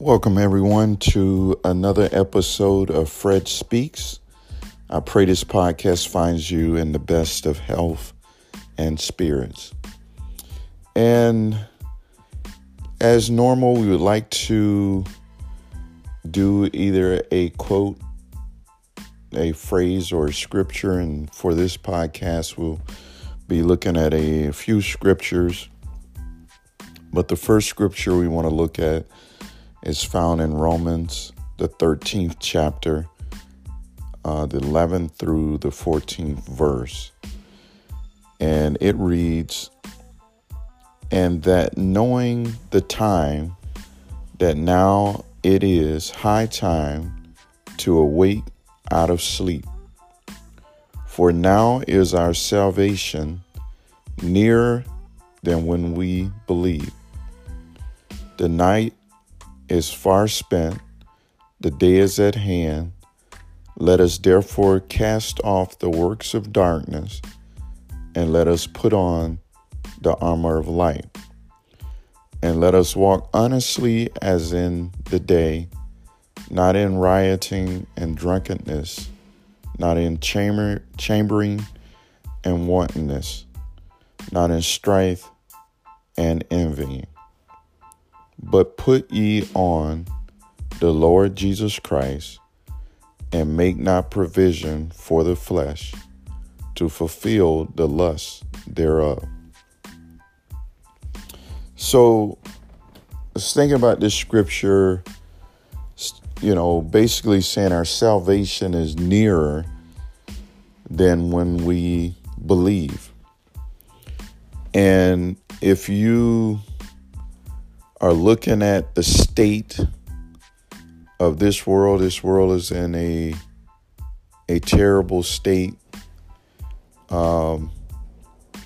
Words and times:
Welcome, 0.00 0.38
everyone, 0.38 0.98
to 0.98 1.58
another 1.64 2.08
episode 2.12 2.88
of 2.88 3.10
Fred 3.10 3.48
Speaks. 3.48 4.20
I 4.88 5.00
pray 5.00 5.24
this 5.24 5.42
podcast 5.42 6.06
finds 6.06 6.48
you 6.52 6.76
in 6.76 6.92
the 6.92 7.00
best 7.00 7.46
of 7.46 7.58
health 7.58 8.12
and 8.78 9.00
spirits. 9.00 9.74
And 10.94 11.58
as 13.00 13.28
normal, 13.28 13.74
we 13.74 13.88
would 13.88 14.00
like 14.00 14.30
to 14.30 15.04
do 16.30 16.70
either 16.72 17.20
a 17.32 17.50
quote, 17.50 17.98
a 19.34 19.50
phrase, 19.50 20.12
or 20.12 20.28
a 20.28 20.32
scripture. 20.32 21.00
And 21.00 21.28
for 21.34 21.54
this 21.54 21.76
podcast, 21.76 22.56
we'll 22.56 22.80
be 23.48 23.64
looking 23.64 23.96
at 23.96 24.14
a 24.14 24.52
few 24.52 24.80
scriptures. 24.80 25.68
But 27.12 27.26
the 27.26 27.36
first 27.36 27.68
scripture 27.68 28.16
we 28.16 28.28
want 28.28 28.48
to 28.48 28.54
look 28.54 28.78
at 28.78 29.04
is 29.82 30.02
found 30.02 30.40
in 30.40 30.54
Romans, 30.54 31.32
the 31.56 31.68
13th 31.68 32.36
chapter, 32.40 33.06
uh, 34.24 34.46
the 34.46 34.58
11th 34.58 35.12
through 35.12 35.58
the 35.58 35.68
14th 35.70 36.46
verse. 36.48 37.12
And 38.40 38.78
it 38.80 38.96
reads, 38.96 39.70
And 41.10 41.42
that 41.42 41.76
knowing 41.76 42.54
the 42.70 42.80
time, 42.80 43.56
that 44.38 44.56
now 44.56 45.24
it 45.42 45.64
is 45.64 46.10
high 46.10 46.46
time 46.46 47.34
to 47.78 47.98
awake 47.98 48.44
out 48.90 49.10
of 49.10 49.22
sleep. 49.22 49.64
For 51.06 51.32
now 51.32 51.82
is 51.88 52.14
our 52.14 52.34
salvation 52.34 53.42
nearer 54.22 54.84
than 55.42 55.66
when 55.66 55.94
we 55.94 56.30
believe. 56.46 56.92
The 58.36 58.48
night 58.48 58.94
is 59.68 59.92
far 59.92 60.28
spent, 60.28 60.78
the 61.60 61.70
day 61.70 61.96
is 61.96 62.18
at 62.18 62.34
hand. 62.34 62.92
Let 63.76 64.00
us 64.00 64.18
therefore 64.18 64.80
cast 64.80 65.40
off 65.44 65.78
the 65.78 65.90
works 65.90 66.34
of 66.34 66.52
darkness 66.52 67.20
and 68.14 68.32
let 68.32 68.48
us 68.48 68.66
put 68.66 68.92
on 68.92 69.38
the 70.00 70.14
armor 70.16 70.58
of 70.58 70.68
light. 70.68 71.06
And 72.42 72.60
let 72.60 72.74
us 72.74 72.94
walk 72.94 73.28
honestly 73.34 74.10
as 74.22 74.52
in 74.52 74.92
the 75.10 75.20
day, 75.20 75.68
not 76.50 76.76
in 76.76 76.96
rioting 76.98 77.86
and 77.96 78.16
drunkenness, 78.16 79.08
not 79.78 79.96
in 79.96 80.20
chamber, 80.20 80.84
chambering 80.96 81.66
and 82.44 82.68
wantonness, 82.68 83.44
not 84.30 84.50
in 84.50 84.62
strife 84.62 85.28
and 86.16 86.44
envying 86.50 87.06
but 88.42 88.76
put 88.76 89.10
ye 89.10 89.48
on 89.54 90.06
the 90.80 90.92
Lord 90.92 91.36
Jesus 91.36 91.78
Christ, 91.78 92.38
and 93.32 93.56
make 93.56 93.76
not 93.76 94.10
provision 94.10 94.90
for 94.90 95.24
the 95.24 95.36
flesh 95.36 95.92
to 96.76 96.88
fulfill 96.88 97.64
the 97.74 97.88
lust 97.88 98.44
thereof. 98.66 99.24
So, 101.76 102.38
let's 103.34 103.52
think 103.52 103.72
about 103.72 104.00
this 104.00 104.14
scripture, 104.14 105.02
you 106.40 106.54
know, 106.54 106.82
basically 106.82 107.40
saying 107.40 107.72
our 107.72 107.84
salvation 107.84 108.74
is 108.74 108.96
nearer 108.96 109.64
than 110.88 111.30
when 111.30 111.64
we 111.64 112.14
believe. 112.46 113.12
And 114.74 115.36
if 115.60 115.88
you 115.88 116.60
are 118.00 118.12
looking 118.12 118.62
at 118.62 118.94
the 118.94 119.02
state 119.02 119.80
of 121.20 121.38
this 121.38 121.66
world, 121.66 122.00
this 122.00 122.22
world 122.22 122.52
is 122.52 122.70
in 122.70 122.94
a 122.94 123.34
a 124.48 124.58
terrible 124.60 125.22
state 125.22 125.74
um, 127.10 127.70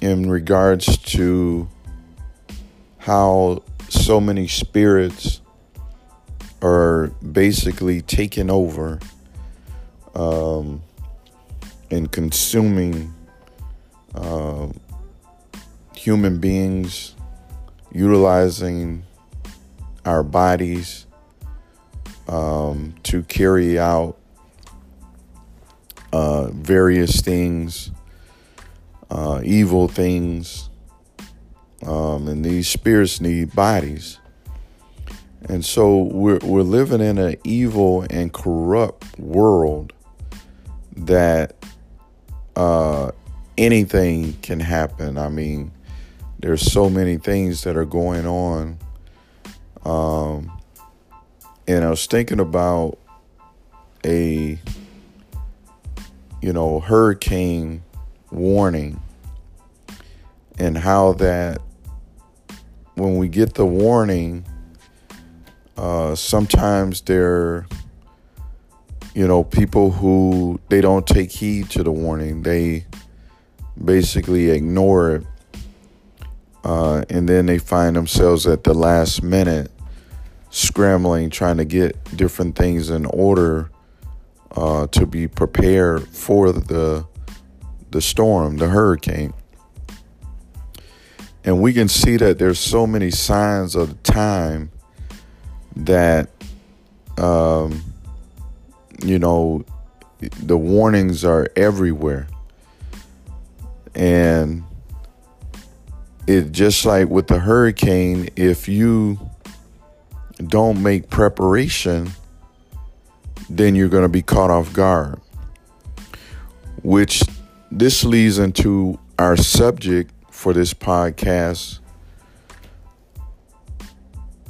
in 0.00 0.30
regards 0.30 0.96
to 0.98 1.68
how 2.98 3.62
so 3.88 4.20
many 4.20 4.46
spirits 4.46 5.40
are 6.62 7.08
basically 7.32 8.00
taking 8.00 8.48
over 8.48 9.00
um, 10.14 10.80
and 11.90 12.12
consuming 12.12 13.12
uh, 14.14 14.68
human 15.96 16.38
beings, 16.38 17.16
utilizing 17.92 19.02
our 20.04 20.22
bodies 20.22 21.06
um, 22.28 22.94
to 23.04 23.22
carry 23.24 23.78
out 23.78 24.16
uh, 26.12 26.48
various 26.50 27.20
things, 27.20 27.90
uh, 29.10 29.40
evil 29.44 29.88
things, 29.88 30.68
um, 31.86 32.28
and 32.28 32.44
these 32.44 32.68
spirits 32.68 33.20
need 33.20 33.54
bodies. 33.54 34.18
And 35.48 35.64
so 35.64 36.02
we're, 36.02 36.38
we're 36.42 36.62
living 36.62 37.00
in 37.00 37.18
an 37.18 37.36
evil 37.42 38.06
and 38.08 38.32
corrupt 38.32 39.18
world 39.18 39.92
that 40.96 41.56
uh, 42.54 43.10
anything 43.58 44.34
can 44.34 44.60
happen. 44.60 45.18
I 45.18 45.28
mean, 45.28 45.72
there's 46.38 46.70
so 46.70 46.88
many 46.88 47.16
things 47.16 47.64
that 47.64 47.76
are 47.76 47.84
going 47.84 48.26
on 48.26 48.78
um, 49.84 50.60
and 51.66 51.84
I 51.84 51.90
was 51.90 52.06
thinking 52.06 52.40
about 52.40 52.98
a, 54.04 54.58
you 56.40 56.52
know, 56.52 56.80
hurricane 56.80 57.82
warning 58.30 59.00
and 60.58 60.78
how 60.78 61.14
that 61.14 61.60
when 62.94 63.16
we 63.16 63.28
get 63.28 63.54
the 63.54 63.66
warning, 63.66 64.44
uh, 65.76 66.14
sometimes 66.14 67.00
there, 67.02 67.66
you 69.14 69.26
know, 69.26 69.42
people 69.42 69.90
who 69.90 70.60
they 70.68 70.80
don't 70.80 71.06
take 71.06 71.32
heed 71.32 71.70
to 71.70 71.82
the 71.82 71.92
warning, 71.92 72.42
they 72.42 72.86
basically 73.82 74.50
ignore 74.50 75.16
it 75.16 75.26
uh, 76.64 77.04
and 77.10 77.28
then 77.28 77.46
they 77.46 77.58
find 77.58 77.96
themselves 77.96 78.46
at 78.46 78.64
the 78.64 78.74
last 78.74 79.22
minute 79.22 79.70
scrambling, 80.52 81.30
trying 81.30 81.56
to 81.56 81.64
get 81.64 82.16
different 82.16 82.54
things 82.54 82.90
in 82.90 83.06
order 83.06 83.70
uh, 84.52 84.86
to 84.88 85.06
be 85.06 85.26
prepared 85.26 86.06
for 86.08 86.52
the 86.52 87.04
the 87.90 88.00
storm, 88.00 88.56
the 88.56 88.68
hurricane. 88.68 89.34
And 91.44 91.60
we 91.60 91.72
can 91.72 91.88
see 91.88 92.16
that 92.16 92.38
there's 92.38 92.58
so 92.58 92.86
many 92.86 93.10
signs 93.10 93.74
of 93.74 93.88
the 93.88 94.12
time 94.12 94.70
that, 95.76 96.30
um, 97.18 97.82
you 99.04 99.18
know, 99.18 99.64
the 100.20 100.56
warnings 100.56 101.24
are 101.24 101.48
everywhere. 101.56 102.28
And 103.94 104.64
it 106.26 106.52
just 106.52 106.86
like 106.86 107.08
with 107.08 107.26
the 107.26 107.40
hurricane, 107.40 108.28
if 108.36 108.68
you 108.68 109.18
don't 110.48 110.82
make 110.82 111.10
preparation, 111.10 112.10
then 113.48 113.74
you're 113.74 113.88
going 113.88 114.04
to 114.04 114.08
be 114.08 114.22
caught 114.22 114.50
off 114.50 114.72
guard. 114.72 115.20
Which 116.82 117.22
this 117.70 118.04
leads 118.04 118.38
into 118.38 118.98
our 119.18 119.36
subject 119.36 120.12
for 120.30 120.52
this 120.52 120.74
podcast, 120.74 121.78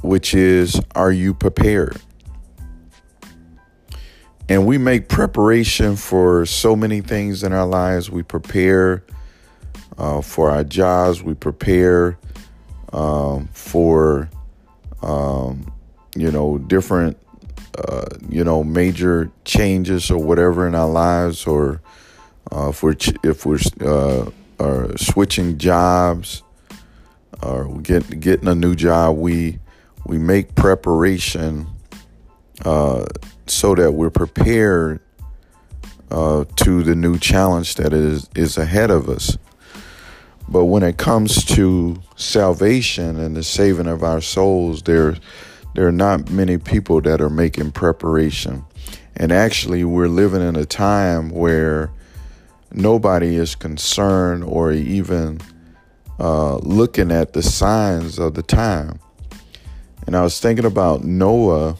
which 0.01 0.33
is 0.33 0.79
Are 0.95 1.11
you 1.11 1.33
prepared? 1.33 2.01
And 4.49 4.67
we 4.67 4.77
make 4.77 5.07
preparation 5.07 5.95
for 5.95 6.45
so 6.45 6.75
many 6.75 7.01
things 7.01 7.43
in 7.43 7.53
our 7.53 7.65
lives. 7.65 8.11
We 8.11 8.23
prepare 8.23 9.03
uh, 9.97 10.21
for 10.21 10.49
our 10.49 10.63
jobs. 10.63 11.23
We 11.23 11.33
prepare 11.33 12.17
um, 12.91 13.47
for, 13.53 14.29
um, 15.01 15.72
you 16.15 16.31
know, 16.31 16.57
different, 16.57 17.17
uh, 17.77 18.05
you 18.29 18.43
know, 18.43 18.63
major 18.63 19.31
changes 19.45 20.11
or 20.11 20.17
whatever 20.17 20.67
in 20.67 20.75
our 20.75 20.89
lives, 20.89 21.47
or 21.47 21.81
uh, 22.51 22.69
if 22.69 22.83
we're 22.83 22.95
if 23.23 23.45
we're 23.45 23.59
uh, 23.81 24.29
are 24.59 24.97
switching 24.97 25.57
jobs 25.57 26.43
or 27.41 27.67
get, 27.79 28.19
getting 28.19 28.47
a 28.47 28.55
new 28.55 28.75
job, 28.75 29.17
we 29.17 29.59
we 30.05 30.17
make 30.17 30.55
preparation 30.55 31.67
uh, 32.63 33.05
so 33.47 33.75
that 33.75 33.91
we're 33.93 34.09
prepared 34.09 34.99
uh, 36.11 36.45
to 36.55 36.83
the 36.83 36.95
new 36.95 37.17
challenge 37.17 37.75
that 37.75 37.93
is 37.93 38.29
is 38.35 38.57
ahead 38.57 38.91
of 38.91 39.09
us. 39.09 39.37
But 40.47 40.65
when 40.65 40.83
it 40.83 40.97
comes 40.97 41.45
to 41.45 42.01
salvation 42.15 43.17
and 43.19 43.35
the 43.35 43.43
saving 43.43 43.87
of 43.87 44.03
our 44.03 44.21
souls, 44.21 44.83
there 44.83 45.15
there 45.73 45.87
are 45.87 45.91
not 45.91 46.29
many 46.29 46.57
people 46.57 47.01
that 47.01 47.21
are 47.21 47.29
making 47.29 47.71
preparation. 47.71 48.65
And 49.15 49.31
actually, 49.31 49.83
we're 49.83 50.07
living 50.07 50.41
in 50.41 50.55
a 50.55 50.65
time 50.65 51.29
where 51.29 51.91
nobody 52.71 53.35
is 53.35 53.55
concerned 53.55 54.43
or 54.43 54.71
even 54.71 55.39
uh, 56.19 56.57
looking 56.57 57.11
at 57.11 57.33
the 57.33 57.43
signs 57.43 58.19
of 58.19 58.33
the 58.33 58.43
time. 58.43 58.99
And 60.05 60.15
I 60.15 60.21
was 60.21 60.39
thinking 60.39 60.65
about 60.65 61.03
Noah, 61.03 61.77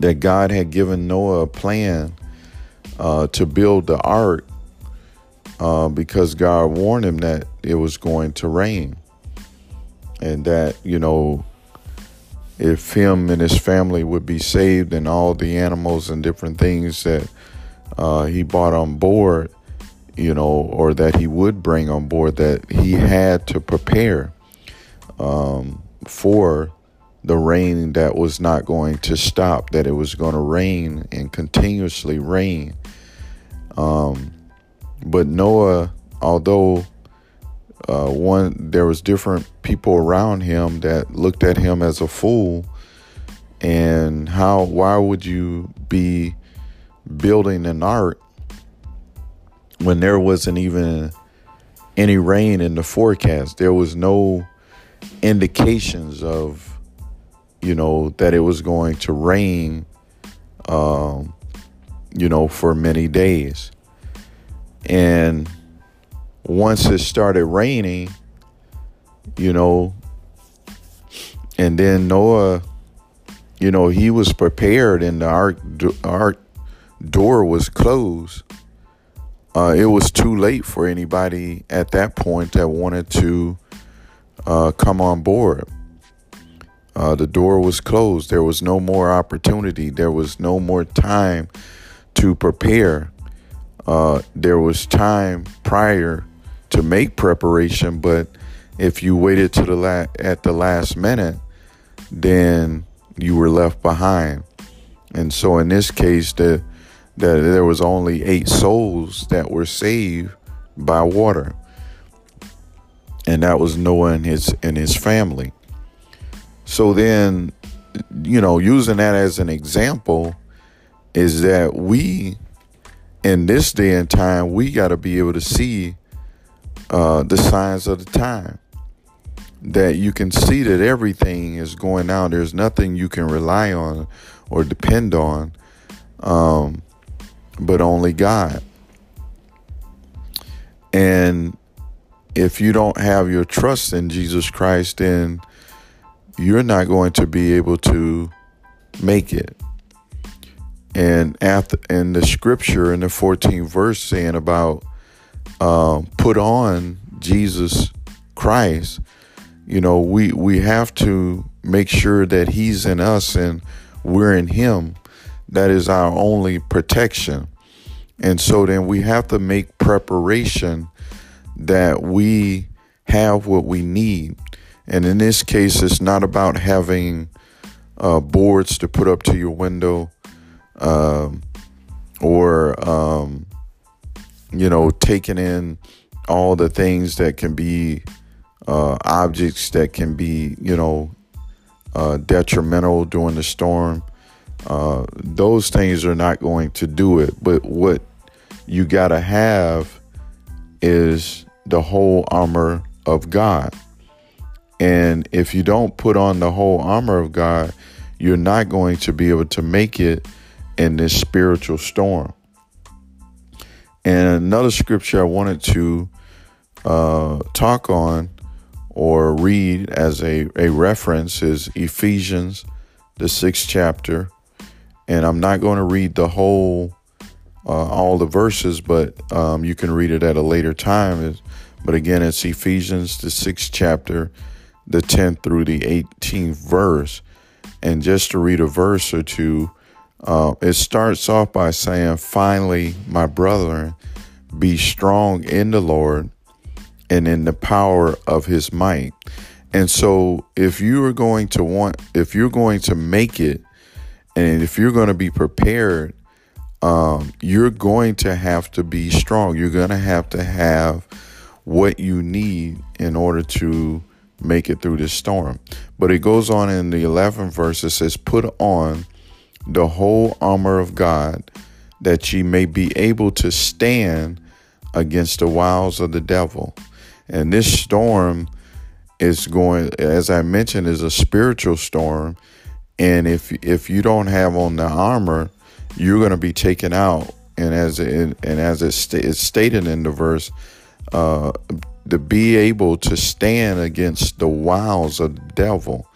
that 0.00 0.20
God 0.20 0.50
had 0.50 0.70
given 0.70 1.06
Noah 1.06 1.42
a 1.42 1.46
plan 1.46 2.14
uh, 2.98 3.26
to 3.28 3.46
build 3.46 3.86
the 3.86 3.98
ark 3.98 4.46
uh, 5.60 5.88
because 5.88 6.34
God 6.34 6.66
warned 6.66 7.04
him 7.04 7.18
that 7.18 7.46
it 7.62 7.76
was 7.76 7.96
going 7.96 8.32
to 8.34 8.48
rain. 8.48 8.96
And 10.20 10.44
that, 10.44 10.76
you 10.84 10.98
know, 10.98 11.44
if 12.58 12.92
him 12.92 13.30
and 13.30 13.40
his 13.40 13.58
family 13.58 14.04
would 14.04 14.24
be 14.24 14.38
saved 14.38 14.92
and 14.92 15.08
all 15.08 15.34
the 15.34 15.58
animals 15.58 16.10
and 16.10 16.22
different 16.22 16.58
things 16.58 17.02
that 17.02 17.28
uh, 17.98 18.24
he 18.24 18.42
bought 18.42 18.72
on 18.72 18.96
board, 18.96 19.50
you 20.16 20.32
know, 20.34 20.46
or 20.46 20.94
that 20.94 21.16
he 21.16 21.26
would 21.26 21.62
bring 21.62 21.90
on 21.90 22.06
board, 22.06 22.36
that 22.36 22.70
he 22.70 22.92
had 22.92 23.46
to 23.48 23.60
prepare 23.60 24.32
um, 25.18 25.82
for 26.06 26.72
the 27.24 27.36
rain 27.36 27.94
that 27.94 28.14
was 28.14 28.38
not 28.38 28.64
going 28.64 28.98
to 28.98 29.16
stop, 29.16 29.70
that 29.70 29.86
it 29.86 29.92
was 29.92 30.14
going 30.14 30.34
to 30.34 30.40
rain 30.40 31.08
and 31.10 31.32
continuously 31.32 32.18
rain. 32.18 32.74
Um, 33.76 34.32
but 35.04 35.26
Noah, 35.26 35.92
although 36.20 36.86
uh, 37.88 38.08
one 38.08 38.54
there 38.70 38.86
was 38.86 39.02
different 39.02 39.50
people 39.62 39.94
around 39.94 40.42
him 40.42 40.80
that 40.80 41.14
looked 41.14 41.42
at 41.42 41.56
him 41.56 41.82
as 41.82 42.00
a 42.00 42.08
fool, 42.08 42.64
and 43.60 44.28
how 44.28 44.64
why 44.64 44.96
would 44.96 45.24
you 45.24 45.72
be 45.88 46.34
building 47.16 47.66
an 47.66 47.82
ark 47.82 48.20
when 49.80 50.00
there 50.00 50.18
wasn't 50.18 50.58
even 50.58 51.10
any 51.96 52.16
rain 52.16 52.60
in 52.60 52.74
the 52.74 52.82
forecast? 52.82 53.58
There 53.58 53.72
was 53.72 53.94
no 53.94 54.46
indications 55.22 56.22
of 56.22 56.74
you 57.64 57.74
know, 57.74 58.10
that 58.18 58.34
it 58.34 58.40
was 58.40 58.60
going 58.60 58.96
to 58.96 59.12
rain, 59.12 59.86
um, 60.68 61.34
you 62.16 62.28
know, 62.28 62.46
for 62.46 62.74
many 62.74 63.08
days. 63.08 63.70
And 64.84 65.48
once 66.44 66.86
it 66.86 66.98
started 66.98 67.46
raining, 67.46 68.10
you 69.36 69.52
know, 69.52 69.94
and 71.58 71.78
then 71.78 72.08
Noah, 72.08 72.62
you 73.60 73.70
know, 73.70 73.88
he 73.88 74.10
was 74.10 74.32
prepared 74.32 75.02
and 75.02 75.22
the 75.22 75.26
ark, 75.26 75.58
ark 76.02 76.38
door 77.02 77.44
was 77.44 77.68
closed. 77.68 78.42
Uh, 79.54 79.74
it 79.76 79.86
was 79.86 80.10
too 80.10 80.36
late 80.36 80.64
for 80.64 80.86
anybody 80.86 81.64
at 81.70 81.92
that 81.92 82.16
point 82.16 82.52
that 82.52 82.68
wanted 82.68 83.08
to 83.08 83.56
uh, 84.46 84.72
come 84.72 85.00
on 85.00 85.22
board. 85.22 85.68
Uh, 86.96 87.14
the 87.14 87.26
door 87.26 87.60
was 87.60 87.80
closed. 87.80 88.30
There 88.30 88.42
was 88.42 88.62
no 88.62 88.78
more 88.78 89.12
opportunity. 89.12 89.90
There 89.90 90.10
was 90.10 90.38
no 90.38 90.60
more 90.60 90.84
time 90.84 91.48
to 92.14 92.34
prepare. 92.34 93.12
Uh, 93.86 94.22
there 94.34 94.58
was 94.58 94.86
time 94.86 95.44
prior 95.62 96.24
to 96.74 96.82
make 96.82 97.14
preparation, 97.14 98.00
but 98.00 98.26
if 98.78 99.00
you 99.00 99.16
waited 99.16 99.52
to 99.52 99.62
the 99.62 99.76
la- 99.76 100.06
at 100.18 100.42
the 100.42 100.52
last 100.52 100.96
minute, 100.96 101.36
then 102.10 102.84
you 103.16 103.36
were 103.36 103.48
left 103.48 103.80
behind. 103.80 104.42
And 105.14 105.32
so, 105.32 105.58
in 105.58 105.68
this 105.68 105.92
case, 105.92 106.32
the, 106.32 106.62
the 107.16 107.26
there 107.26 107.64
was 107.64 107.80
only 107.80 108.24
eight 108.24 108.48
souls 108.48 109.28
that 109.28 109.52
were 109.52 109.66
saved 109.66 110.32
by 110.76 111.02
water, 111.02 111.54
and 113.24 113.44
that 113.44 113.60
was 113.60 113.76
Noah 113.76 114.14
and 114.14 114.26
his 114.26 114.52
and 114.60 114.76
his 114.76 114.96
family. 114.96 115.52
So 116.64 116.92
then, 116.92 117.52
you 118.24 118.40
know, 118.40 118.58
using 118.58 118.96
that 118.96 119.14
as 119.14 119.38
an 119.38 119.48
example 119.48 120.34
is 121.14 121.42
that 121.42 121.76
we, 121.76 122.36
in 123.22 123.46
this 123.46 123.72
day 123.72 123.94
and 123.94 124.10
time, 124.10 124.52
we 124.52 124.72
got 124.72 124.88
to 124.88 124.96
be 124.96 125.18
able 125.18 125.34
to 125.34 125.40
see 125.40 125.94
uh, 126.94 127.24
the 127.24 127.36
signs 127.36 127.88
of 127.88 128.04
the 128.04 128.18
time. 128.18 128.60
That 129.62 129.96
you 129.96 130.12
can 130.12 130.30
see 130.30 130.62
that 130.62 130.80
everything 130.80 131.56
is 131.56 131.74
going 131.74 132.08
on. 132.08 132.30
There's 132.30 132.54
nothing 132.54 132.94
you 132.94 133.08
can 133.08 133.26
rely 133.26 133.72
on 133.72 134.06
or 134.48 134.62
depend 134.62 135.12
on, 135.12 135.52
um, 136.20 136.82
but 137.58 137.80
only 137.80 138.12
God. 138.12 138.62
And 140.92 141.56
if 142.36 142.60
you 142.60 142.72
don't 142.72 142.98
have 142.98 143.28
your 143.28 143.44
trust 143.44 143.92
in 143.92 144.08
Jesus 144.08 144.48
Christ, 144.48 144.98
then 144.98 145.40
you're 146.38 146.62
not 146.62 146.86
going 146.86 147.12
to 147.14 147.26
be 147.26 147.54
able 147.54 147.78
to 147.78 148.30
make 149.02 149.32
it. 149.32 149.56
And 150.94 151.36
after 151.40 151.78
in 151.90 152.12
the 152.12 152.24
scripture 152.24 152.92
in 152.92 153.00
the 153.00 153.08
14th 153.08 153.66
verse 153.66 154.00
saying 154.00 154.36
about 154.36 154.84
um, 155.60 156.06
put 156.18 156.36
on 156.36 156.98
Jesus 157.18 157.92
Christ, 158.34 159.00
you 159.66 159.80
know, 159.80 160.00
we 160.00 160.32
we 160.32 160.60
have 160.60 160.94
to 160.94 161.48
make 161.62 161.88
sure 161.88 162.26
that 162.26 162.50
He's 162.50 162.84
in 162.84 163.00
us 163.00 163.34
and 163.34 163.62
we're 164.02 164.36
in 164.36 164.48
Him. 164.48 164.94
That 165.48 165.70
is 165.70 165.88
our 165.88 166.12
only 166.12 166.58
protection. 166.58 167.48
And 168.20 168.40
so 168.40 168.66
then 168.66 168.86
we 168.86 169.02
have 169.02 169.28
to 169.28 169.38
make 169.38 169.78
preparation 169.78 170.88
that 171.56 172.02
we 172.02 172.68
have 173.06 173.46
what 173.46 173.64
we 173.64 173.82
need 173.82 174.36
and 174.86 175.04
in 175.04 175.18
this 175.18 175.42
case, 175.42 175.82
it's 175.82 176.00
not 176.00 176.22
about 176.22 176.58
having 176.58 177.28
uh, 177.96 178.20
boards 178.20 178.76
to 178.78 178.88
put 178.88 179.08
up 179.08 179.22
to 179.24 179.36
your 179.36 179.50
window 179.50 180.10
um, 180.76 181.42
or, 182.20 182.88
um, 182.88 183.46
you 184.60 184.68
know, 184.68 184.90
taking 184.90 185.38
in 185.38 185.78
all 186.28 186.56
the 186.56 186.68
things 186.68 187.16
that 187.16 187.36
can 187.36 187.54
be 187.54 188.02
uh, 188.66 188.96
objects 189.04 189.70
that 189.70 189.92
can 189.92 190.14
be, 190.14 190.56
you 190.60 190.76
know, 190.76 191.14
uh, 191.94 192.16
detrimental 192.16 193.04
during 193.04 193.34
the 193.34 193.42
storm. 193.42 194.02
Uh, 194.66 195.04
those 195.22 195.70
things 195.70 196.04
are 196.04 196.14
not 196.14 196.40
going 196.40 196.70
to 196.72 196.86
do 196.86 197.18
it. 197.18 197.34
But 197.42 197.64
what 197.64 198.02
you 198.66 198.84
got 198.84 199.08
to 199.08 199.20
have 199.20 200.00
is 200.80 201.44
the 201.66 201.82
whole 201.82 202.24
armor 202.28 202.82
of 203.06 203.30
God. 203.30 203.74
And 204.80 205.28
if 205.32 205.54
you 205.54 205.62
don't 205.62 205.96
put 205.96 206.16
on 206.16 206.40
the 206.40 206.50
whole 206.50 206.80
armor 206.80 207.18
of 207.18 207.32
God, 207.32 207.72
you're 208.18 208.36
not 208.36 208.68
going 208.68 208.96
to 208.98 209.12
be 209.12 209.30
able 209.30 209.44
to 209.46 209.62
make 209.62 210.00
it 210.00 210.26
in 210.76 210.96
this 210.96 211.18
spiritual 211.18 211.78
storm. 211.78 212.32
And 214.04 214.28
another 214.28 214.70
scripture 214.70 215.20
I 215.20 215.24
wanted 215.24 215.62
to 215.62 216.08
uh, 216.84 217.38
talk 217.54 217.88
on 217.88 218.30
or 218.90 219.34
read 219.34 219.90
as 219.90 220.22
a, 220.22 220.48
a 220.56 220.70
reference 220.70 221.42
is 221.42 221.68
Ephesians, 221.74 222.64
the 223.16 223.28
sixth 223.28 223.68
chapter. 223.68 224.30
And 225.08 225.24
I'm 225.24 225.40
not 225.40 225.60
going 225.60 225.78
to 225.78 225.84
read 225.84 226.14
the 226.14 226.28
whole, 226.28 226.96
uh, 227.66 227.88
all 227.88 228.18
the 228.18 228.26
verses, 228.26 228.80
but 228.80 229.14
um, 229.32 229.64
you 229.64 229.74
can 229.74 229.90
read 229.90 230.10
it 230.10 230.22
at 230.22 230.36
a 230.36 230.42
later 230.42 230.74
time. 230.74 231.36
But 231.84 231.94
again, 231.94 232.22
it's 232.22 232.44
Ephesians, 232.44 233.18
the 233.18 233.30
sixth 233.30 233.70
chapter 233.72 234.30
the 234.86 235.00
10th 235.00 235.42
through 235.42 235.64
the 235.64 235.80
18th 235.80 236.68
verse. 236.68 237.22
And 237.82 238.02
just 238.02 238.30
to 238.32 238.38
read 238.38 238.60
a 238.60 238.66
verse 238.66 239.12
or 239.12 239.22
two, 239.22 239.70
uh, 240.22 240.54
it 240.60 240.74
starts 240.74 241.28
off 241.28 241.52
by 241.52 241.70
saying, 241.70 242.16
Finally, 242.18 242.94
my 243.08 243.26
brethren, 243.26 243.94
be 244.58 244.76
strong 244.76 245.44
in 245.44 245.70
the 245.70 245.80
Lord 245.80 246.30
and 247.10 247.28
in 247.28 247.44
the 247.44 247.52
power 247.52 248.16
of 248.26 248.46
his 248.46 248.72
might. 248.72 249.12
And 249.72 249.90
so, 249.90 250.46
if 250.56 250.80
you 250.80 251.04
are 251.04 251.12
going 251.12 251.48
to 251.48 251.64
want, 251.64 252.00
if 252.14 252.34
you're 252.34 252.50
going 252.50 252.80
to 252.80 252.94
make 252.94 253.40
it, 253.40 253.62
and 254.36 254.62
if 254.62 254.78
you're 254.78 254.92
going 254.92 255.08
to 255.08 255.14
be 255.14 255.30
prepared, 255.30 256.14
um, 256.82 257.32
you're 257.40 257.70
going 257.70 258.14
to 258.16 258.34
have 258.34 258.70
to 258.72 258.84
be 258.84 259.10
strong. 259.10 259.56
You're 259.56 259.70
going 259.70 259.88
to 259.88 259.96
have 259.96 260.28
to 260.30 260.44
have 260.44 261.06
what 261.64 261.98
you 261.98 262.22
need 262.22 262.82
in 262.98 263.16
order 263.16 263.42
to 263.42 264.02
make 264.42 264.68
it 264.68 264.82
through 264.82 264.98
this 264.98 265.12
storm. 265.12 265.58
But 265.98 266.10
it 266.10 266.20
goes 266.20 266.50
on 266.50 266.68
in 266.68 266.90
the 266.90 267.02
11th 267.02 267.52
verse, 267.52 267.82
it 267.84 267.90
says, 267.90 268.16
Put 268.16 268.54
on 268.58 269.06
the 269.66 269.88
whole 269.88 270.36
armor 270.40 270.78
of 270.78 270.94
God 270.94 271.50
that 272.00 272.32
ye 272.32 272.42
may 272.42 272.66
be 272.66 272.92
able 272.96 273.30
to 273.30 273.50
stand 273.50 274.40
against 274.92 275.40
the 275.40 275.48
wiles 275.48 276.00
of 276.00 276.12
the 276.12 276.20
devil. 276.20 276.74
And 277.28 277.52
this 277.52 277.80
storm 277.80 278.48
is 279.18 279.46
going, 279.46 279.90
as 279.98 280.30
I 280.30 280.42
mentioned, 280.42 280.86
is 280.86 281.02
a 281.02 281.10
spiritual 281.10 281.76
storm. 281.76 282.36
And 282.98 283.26
if 283.26 283.52
if 283.64 283.90
you 283.90 284.02
don't 284.02 284.26
have 284.26 284.54
on 284.54 284.76
the 284.76 284.86
armor, 284.86 285.50
you're 285.96 286.18
going 286.18 286.30
to 286.30 286.36
be 286.36 286.52
taken 286.52 286.92
out. 286.92 287.34
And 287.56 287.72
as 287.72 287.98
it, 287.98 288.36
and 288.42 288.60
as 288.60 288.82
it 288.82 289.14
it's 289.14 289.40
stated 289.40 289.86
in 289.86 290.02
the 290.02 290.10
verse, 290.10 290.50
uh, 291.12 291.52
to 292.10 292.18
be 292.18 292.56
able 292.56 292.96
to 292.98 293.16
stand 293.16 293.80
against 293.80 294.38
the 294.38 294.48
wiles 294.48 295.20
of 295.20 295.36
the 295.36 295.52
devil. 295.54 296.06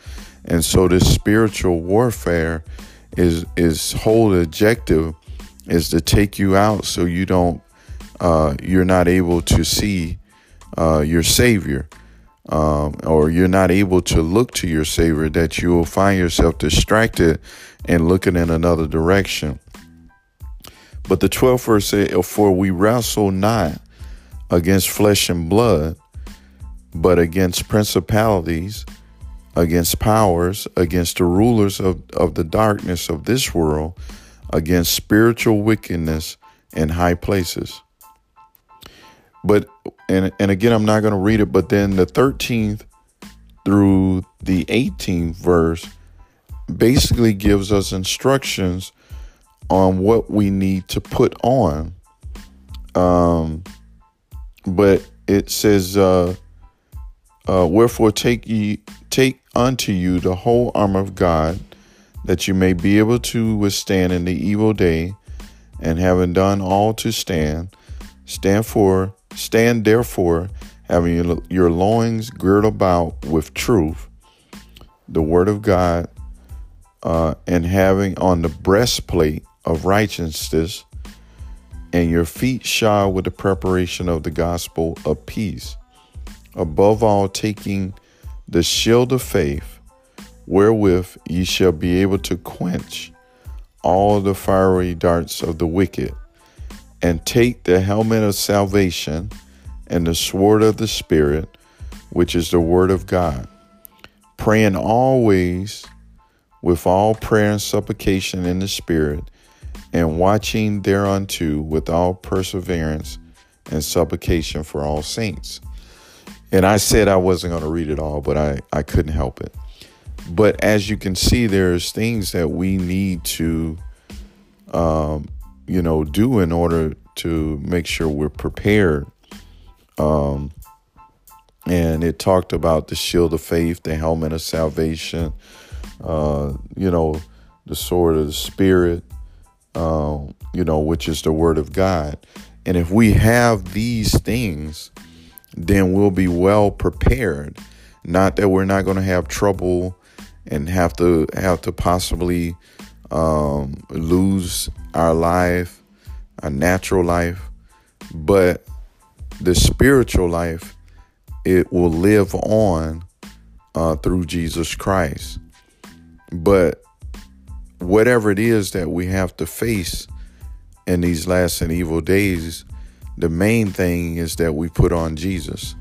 And 0.44 0.64
so 0.64 0.88
this 0.88 1.12
spiritual 1.12 1.80
warfare 1.80 2.64
is 3.18 3.44
is 3.56 3.92
whole 3.92 4.32
objective 4.40 5.14
is 5.66 5.88
to 5.90 6.00
take 6.00 6.38
you 6.38 6.56
out 6.56 6.84
so 6.84 7.04
you 7.04 7.26
don't 7.26 7.60
uh, 8.20 8.54
you're 8.62 8.84
not 8.84 9.08
able 9.08 9.42
to 9.42 9.64
see 9.64 10.18
uh, 10.78 11.00
your 11.00 11.22
savior 11.22 11.88
um, 12.48 12.94
or 13.04 13.28
you're 13.28 13.48
not 13.48 13.70
able 13.70 14.00
to 14.00 14.22
look 14.22 14.52
to 14.52 14.68
your 14.68 14.84
savior 14.84 15.28
that 15.28 15.58
you 15.58 15.70
will 15.70 15.84
find 15.84 16.18
yourself 16.18 16.58
distracted 16.58 17.40
and 17.84 18.08
looking 18.08 18.36
in 18.36 18.50
another 18.50 18.86
direction. 18.86 19.58
But 21.08 21.20
the 21.20 21.28
12th 21.28 21.64
verse 21.64 21.86
says 21.88 22.26
for 22.26 22.52
we 22.52 22.70
wrestle 22.70 23.30
not 23.30 23.80
against 24.50 24.88
flesh 24.88 25.28
and 25.28 25.48
blood 25.48 25.96
but 26.94 27.18
against 27.18 27.68
principalities 27.68 28.86
against 29.56 29.98
powers, 29.98 30.68
against 30.76 31.18
the 31.18 31.24
rulers 31.24 31.80
of, 31.80 32.02
of 32.10 32.34
the 32.34 32.44
darkness 32.44 33.08
of 33.08 33.24
this 33.24 33.54
world, 33.54 33.98
against 34.52 34.94
spiritual 34.94 35.62
wickedness 35.62 36.36
in 36.74 36.88
high 36.88 37.14
places. 37.14 37.80
But, 39.44 39.68
and, 40.08 40.32
and 40.38 40.50
again, 40.50 40.72
I'm 40.72 40.84
not 40.84 41.00
going 41.00 41.12
to 41.12 41.18
read 41.18 41.40
it, 41.40 41.52
but 41.52 41.68
then 41.68 41.96
the 41.96 42.06
13th 42.06 42.82
through 43.64 44.24
the 44.42 44.64
18th 44.66 45.34
verse 45.34 45.88
basically 46.74 47.32
gives 47.32 47.72
us 47.72 47.92
instructions 47.92 48.92
on 49.70 49.98
what 49.98 50.30
we 50.30 50.50
need 50.50 50.88
to 50.88 51.00
put 51.00 51.34
on. 51.42 51.94
Um, 52.94 53.64
but 54.66 55.08
it 55.26 55.50
says, 55.50 55.96
uh, 55.96 56.34
uh, 57.48 57.66
Wherefore 57.66 58.12
take 58.12 58.46
ye 58.46 58.80
take 59.10 59.40
unto 59.54 59.92
you 59.92 60.20
the 60.20 60.34
whole 60.34 60.70
armor 60.74 61.00
of 61.00 61.14
God, 61.14 61.58
that 62.24 62.48
you 62.48 62.54
may 62.54 62.72
be 62.72 62.98
able 62.98 63.18
to 63.18 63.56
withstand 63.56 64.12
in 64.12 64.24
the 64.24 64.34
evil 64.34 64.72
day, 64.72 65.14
and 65.80 65.98
having 65.98 66.32
done 66.32 66.60
all 66.60 66.92
to 66.94 67.12
stand, 67.12 67.68
stand 68.26 68.66
for 68.66 69.14
stand 69.34 69.84
therefore, 69.84 70.48
having 70.84 71.40
your, 71.48 71.70
loins 71.70 72.30
girded 72.30 72.68
about 72.68 73.24
with 73.26 73.54
truth, 73.54 74.08
the 75.08 75.22
word 75.22 75.48
of 75.48 75.62
God, 75.62 76.08
uh, 77.02 77.34
and 77.46 77.64
having 77.64 78.18
on 78.18 78.42
the 78.42 78.48
breastplate 78.48 79.44
of 79.64 79.84
righteousness, 79.84 80.84
and 81.92 82.10
your 82.10 82.24
feet 82.24 82.66
shod 82.66 83.14
with 83.14 83.24
the 83.24 83.30
preparation 83.30 84.08
of 84.08 84.22
the 84.22 84.30
gospel 84.30 84.98
of 85.04 85.24
peace. 85.26 85.76
Above 86.54 87.02
all, 87.02 87.28
taking 87.28 87.94
the 88.48 88.62
shield 88.62 89.12
of 89.12 89.20
faith, 89.22 89.78
wherewith 90.46 91.16
ye 91.28 91.44
shall 91.44 91.72
be 91.72 92.00
able 92.00 92.18
to 92.18 92.36
quench 92.36 93.12
all 93.82 94.20
the 94.20 94.34
fiery 94.34 94.94
darts 94.94 95.42
of 95.42 95.58
the 95.58 95.66
wicked, 95.66 96.14
and 97.02 97.24
take 97.26 97.64
the 97.64 97.80
helmet 97.80 98.22
of 98.22 98.34
salvation 98.34 99.30
and 99.86 100.06
the 100.06 100.14
sword 100.14 100.62
of 100.62 100.78
the 100.78 100.88
Spirit, 100.88 101.58
which 102.10 102.34
is 102.34 102.50
the 102.50 102.60
word 102.60 102.90
of 102.90 103.06
God, 103.06 103.46
praying 104.38 104.76
always 104.76 105.84
with 106.62 106.86
all 106.86 107.14
prayer 107.14 107.52
and 107.52 107.62
supplication 107.62 108.46
in 108.46 108.58
the 108.58 108.68
Spirit, 108.68 109.24
and 109.92 110.18
watching 110.18 110.82
thereunto 110.82 111.60
with 111.60 111.88
all 111.88 112.14
perseverance 112.14 113.18
and 113.70 113.84
supplication 113.84 114.62
for 114.62 114.82
all 114.82 115.02
saints. 115.02 115.60
And 116.50 116.64
I 116.64 116.78
said 116.78 117.08
I 117.08 117.16
wasn't 117.16 117.52
going 117.52 117.62
to 117.62 117.68
read 117.68 117.90
it 117.90 117.98
all, 117.98 118.20
but 118.20 118.36
I, 118.36 118.60
I 118.72 118.82
couldn't 118.82 119.12
help 119.12 119.40
it. 119.40 119.54
But 120.30 120.62
as 120.62 120.88
you 120.88 120.96
can 120.96 121.14
see, 121.14 121.46
there's 121.46 121.92
things 121.92 122.32
that 122.32 122.48
we 122.48 122.76
need 122.76 123.24
to, 123.24 123.78
um, 124.72 125.28
you 125.66 125.82
know, 125.82 126.04
do 126.04 126.38
in 126.40 126.52
order 126.52 126.94
to 127.16 127.58
make 127.64 127.86
sure 127.86 128.08
we're 128.08 128.28
prepared. 128.28 129.06
Um, 129.98 130.52
and 131.66 132.02
it 132.02 132.18
talked 132.18 132.52
about 132.52 132.88
the 132.88 132.94
shield 132.94 133.34
of 133.34 133.40
faith, 133.40 133.82
the 133.82 133.96
helmet 133.96 134.32
of 134.32 134.40
salvation, 134.40 135.32
uh, 136.02 136.54
you 136.76 136.90
know, 136.90 137.20
the 137.66 137.76
sword 137.76 138.16
of 138.16 138.26
the 138.26 138.32
spirit, 138.32 139.04
uh, 139.74 140.18
you 140.54 140.64
know, 140.64 140.78
which 140.78 141.08
is 141.08 141.22
the 141.22 141.32
word 141.32 141.58
of 141.58 141.72
God. 141.72 142.18
And 142.64 142.76
if 142.76 142.90
we 142.90 143.12
have 143.12 143.72
these 143.74 144.18
things, 144.20 144.90
then 145.56 145.92
we'll 145.92 146.10
be 146.10 146.28
well 146.28 146.70
prepared. 146.70 147.58
Not 148.04 148.36
that 148.36 148.48
we're 148.48 148.64
not 148.64 148.84
going 148.84 148.96
to 148.96 149.02
have 149.02 149.28
trouble 149.28 149.96
and 150.46 150.68
have 150.68 150.94
to 150.94 151.26
have 151.34 151.60
to 151.62 151.72
possibly 151.72 152.56
um, 153.10 153.74
lose 153.90 154.68
our 154.94 155.14
life, 155.14 155.82
our 156.42 156.50
natural 156.50 157.04
life, 157.04 157.40
but 158.14 158.64
the 159.40 159.54
spiritual 159.54 160.28
life 160.28 160.76
it 161.44 161.72
will 161.72 161.90
live 161.90 162.34
on 162.34 163.04
uh, 163.74 163.96
through 163.96 164.24
Jesus 164.24 164.74
Christ. 164.74 165.38
But 166.32 166.82
whatever 167.78 168.30
it 168.30 168.38
is 168.38 168.72
that 168.72 168.90
we 168.90 169.06
have 169.06 169.36
to 169.38 169.46
face 169.46 170.06
in 170.86 171.00
these 171.00 171.26
last 171.26 171.60
and 171.60 171.72
evil 171.72 172.00
days, 172.00 172.64
the 173.18 173.28
main 173.28 173.68
thing 173.72 174.16
is 174.16 174.36
that 174.36 174.54
we 174.54 174.68
put 174.68 174.92
on 174.92 175.16
Jesus 175.16 175.74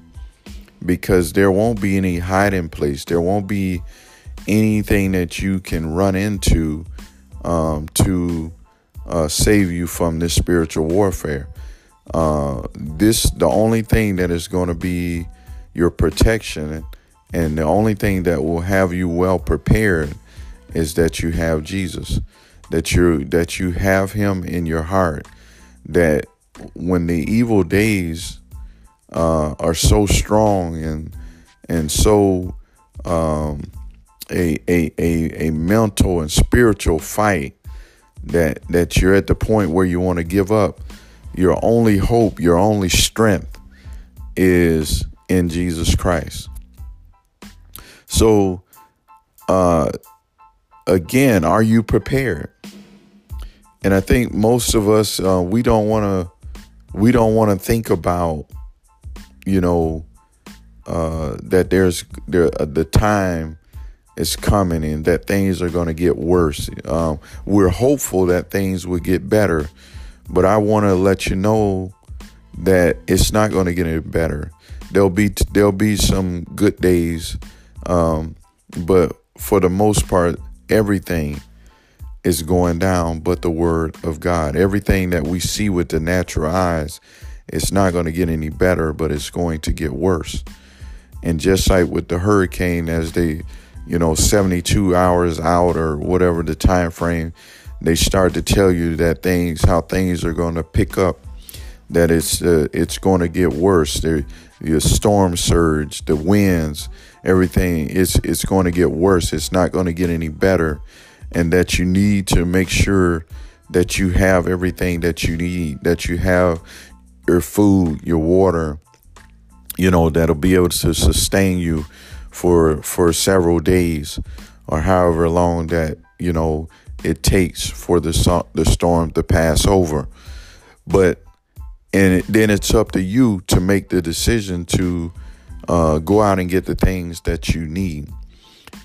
because 0.83 1.33
there 1.33 1.51
won't 1.51 1.79
be 1.79 1.95
any 1.95 2.17
hiding 2.17 2.69
place. 2.69 3.05
There 3.05 3.21
won't 3.21 3.47
be 3.47 3.81
anything 4.47 5.11
that 5.11 5.39
you 5.39 5.59
can 5.59 5.93
run 5.93 6.15
into 6.15 6.85
um, 7.43 7.87
to 7.89 8.51
uh, 9.05 9.27
save 9.27 9.71
you 9.71 9.85
from 9.85 10.19
this 10.19 10.33
spiritual 10.33 10.87
warfare. 10.87 11.47
Uh, 12.13 12.67
this 12.73 13.29
the 13.31 13.47
only 13.47 13.83
thing 13.83 14.15
that 14.15 14.31
is 14.31 14.47
going 14.47 14.69
to 14.69 14.75
be 14.75 15.27
your 15.73 15.91
protection, 15.91 16.83
and 17.33 17.57
the 17.57 17.63
only 17.63 17.93
thing 17.93 18.23
that 18.23 18.43
will 18.43 18.61
have 18.61 18.93
you 18.93 19.07
well 19.07 19.37
prepared 19.37 20.15
is 20.73 20.95
that 20.95 21.19
you 21.19 21.31
have 21.31 21.63
Jesus, 21.63 22.19
that 22.71 22.93
you 22.93 23.25
that 23.25 23.59
you 23.59 23.71
have 23.71 24.13
Him 24.13 24.43
in 24.43 24.65
your 24.65 24.83
heart, 24.83 25.27
that 25.85 26.25
when 26.73 27.07
the 27.07 27.19
evil 27.31 27.63
days 27.63 28.39
uh, 29.13 29.53
are 29.59 29.73
so 29.73 30.05
strong 30.05 30.83
and 30.83 31.15
and 31.69 31.91
so 31.91 32.55
um, 33.05 33.61
a, 34.31 34.57
a 34.67 34.91
a 34.97 35.47
a 35.47 35.51
mental 35.51 36.21
and 36.21 36.31
spiritual 36.31 36.99
fight 36.99 37.55
that 38.23 38.61
that 38.69 38.97
you're 38.97 39.13
at 39.13 39.27
the 39.27 39.35
point 39.35 39.71
where 39.71 39.85
you 39.85 39.99
want 39.99 40.17
to 40.17 40.23
give 40.23 40.51
up. 40.51 40.81
Your 41.35 41.59
only 41.63 41.97
hope, 41.97 42.39
your 42.39 42.57
only 42.57 42.89
strength 42.89 43.59
is 44.35 45.05
in 45.29 45.49
Jesus 45.49 45.95
Christ. 45.95 46.49
So, 48.07 48.63
uh, 49.47 49.91
again, 50.87 51.43
are 51.43 51.61
you 51.61 51.83
prepared? 51.83 52.49
And 53.83 53.93
I 53.93 53.99
think 53.99 54.33
most 54.33 54.73
of 54.73 54.89
us, 54.89 55.19
uh, 55.19 55.41
we 55.41 55.61
don't 55.61 55.87
want 55.87 56.05
to 56.05 56.31
we 56.93 57.11
don't 57.11 57.35
want 57.35 57.51
to 57.51 57.63
think 57.63 57.89
about, 57.89 58.45
you 59.45 59.61
know, 59.61 60.05
uh, 60.85 61.35
that 61.43 61.69
there's 61.69 62.05
there 62.27 62.49
uh, 62.61 62.65
the 62.65 62.85
time 62.85 63.59
is 64.15 64.35
coming 64.35 64.83
and 64.83 65.05
that 65.05 65.25
things 65.25 65.61
are 65.61 65.69
going 65.69 65.87
to 65.87 65.93
get 65.93 66.17
worse. 66.17 66.69
Um, 66.85 67.19
we're 67.45 67.69
hopeful 67.69 68.25
that 68.27 68.51
things 68.51 68.87
will 68.87 68.99
get 68.99 69.29
better, 69.29 69.69
but 70.29 70.45
I 70.45 70.57
want 70.57 70.85
to 70.85 70.95
let 70.95 71.27
you 71.27 71.35
know 71.35 71.93
that 72.59 72.97
it's 73.07 73.31
not 73.31 73.51
going 73.51 73.65
to 73.65 73.73
get 73.73 73.85
any 73.85 73.99
better. 73.99 74.51
There'll 74.91 75.09
be 75.09 75.29
there'll 75.51 75.71
be 75.71 75.97
some 75.97 76.45
good 76.55 76.77
days, 76.77 77.37
um, 77.85 78.35
but 78.85 79.15
for 79.37 79.59
the 79.59 79.69
most 79.69 80.07
part, 80.07 80.39
everything 80.69 81.41
is 82.27 82.43
going 82.43 82.79
down 82.79 83.19
but 83.21 83.41
the 83.41 83.49
word 83.49 83.95
of 84.03 84.19
God. 84.19 84.55
Everything 84.55 85.11
that 85.11 85.25
we 85.25 85.39
see 85.39 85.69
with 85.69 85.89
the 85.89 85.99
natural 85.99 86.51
eyes, 86.53 86.99
it's 87.47 87.71
not 87.71 87.93
going 87.93 88.05
to 88.05 88.11
get 88.11 88.29
any 88.29 88.49
better, 88.49 88.93
but 88.93 89.11
it's 89.11 89.29
going 89.29 89.61
to 89.61 89.73
get 89.73 89.93
worse. 89.93 90.43
And 91.23 91.39
just 91.39 91.69
like 91.69 91.87
with 91.87 92.09
the 92.09 92.19
hurricane, 92.19 92.89
as 92.89 93.13
they, 93.13 93.43
you 93.87 93.97
know, 93.97 94.15
72 94.15 94.95
hours 94.95 95.39
out 95.39 95.77
or 95.77 95.97
whatever 95.97 96.43
the 96.43 96.55
time 96.55 96.91
frame, 96.91 97.33
they 97.81 97.95
start 97.95 98.33
to 98.33 98.41
tell 98.41 98.71
you 98.71 98.95
that 98.97 99.23
things, 99.23 99.63
how 99.63 99.81
things 99.81 100.25
are 100.25 100.33
going 100.33 100.55
to 100.55 100.63
pick 100.63 100.97
up. 100.97 101.17
that 101.89 102.11
it's 102.11 102.41
uh, 102.41 102.67
it's 102.73 102.97
going 102.97 103.21
to 103.21 103.29
get 103.29 103.53
worse. 103.53 104.01
The, 104.01 104.25
the 104.59 104.81
storm 104.81 105.37
surge, 105.37 106.03
the 106.05 106.15
winds, 106.15 106.89
everything 107.23 107.89
it's 107.89 108.15
it's 108.23 108.43
going 108.45 108.65
to 108.65 108.71
get 108.71 108.91
worse. 108.91 109.31
It's 109.33 109.51
not 109.51 109.71
going 109.71 109.85
to 109.85 109.93
get 109.93 110.09
any 110.09 110.29
better, 110.29 110.81
and 111.31 111.51
that 111.53 111.77
you 111.77 111.85
need 111.85 112.27
to 112.27 112.45
make 112.45 112.69
sure 112.69 113.25
that 113.69 113.97
you 113.97 114.11
have 114.11 114.47
everything 114.47 115.01
that 115.01 115.23
you 115.23 115.37
need. 115.37 115.83
That 115.83 116.05
you 116.05 116.17
have 116.17 116.61
your 117.27 117.41
food, 117.41 118.01
your 118.03 118.19
water, 118.19 118.79
you 119.77 119.91
know, 119.91 120.09
that'll 120.09 120.35
be 120.35 120.55
able 120.55 120.69
to 120.69 120.93
sustain 120.93 121.59
you 121.59 121.85
for 122.31 122.81
for 122.83 123.13
several 123.13 123.59
days 123.59 124.19
or 124.67 124.81
however 124.81 125.29
long 125.29 125.67
that 125.67 125.97
you 126.19 126.31
know 126.33 126.69
it 127.03 127.23
takes 127.23 127.69
for 127.69 127.99
the 127.99 128.45
the 128.53 128.65
storm 128.65 129.11
to 129.11 129.23
pass 129.23 129.65
over. 129.65 130.07
But 130.85 131.23
and 131.93 132.21
then 132.23 132.49
it's 132.49 132.73
up 132.73 132.91
to 132.93 133.01
you 133.01 133.41
to 133.47 133.59
make 133.59 133.89
the 133.89 134.01
decision 134.01 134.65
to 134.65 135.11
uh, 135.67 135.99
go 135.99 136.21
out 136.21 136.39
and 136.39 136.49
get 136.49 136.65
the 136.65 136.75
things 136.75 137.21
that 137.21 137.49
you 137.49 137.65
need. 137.65 138.09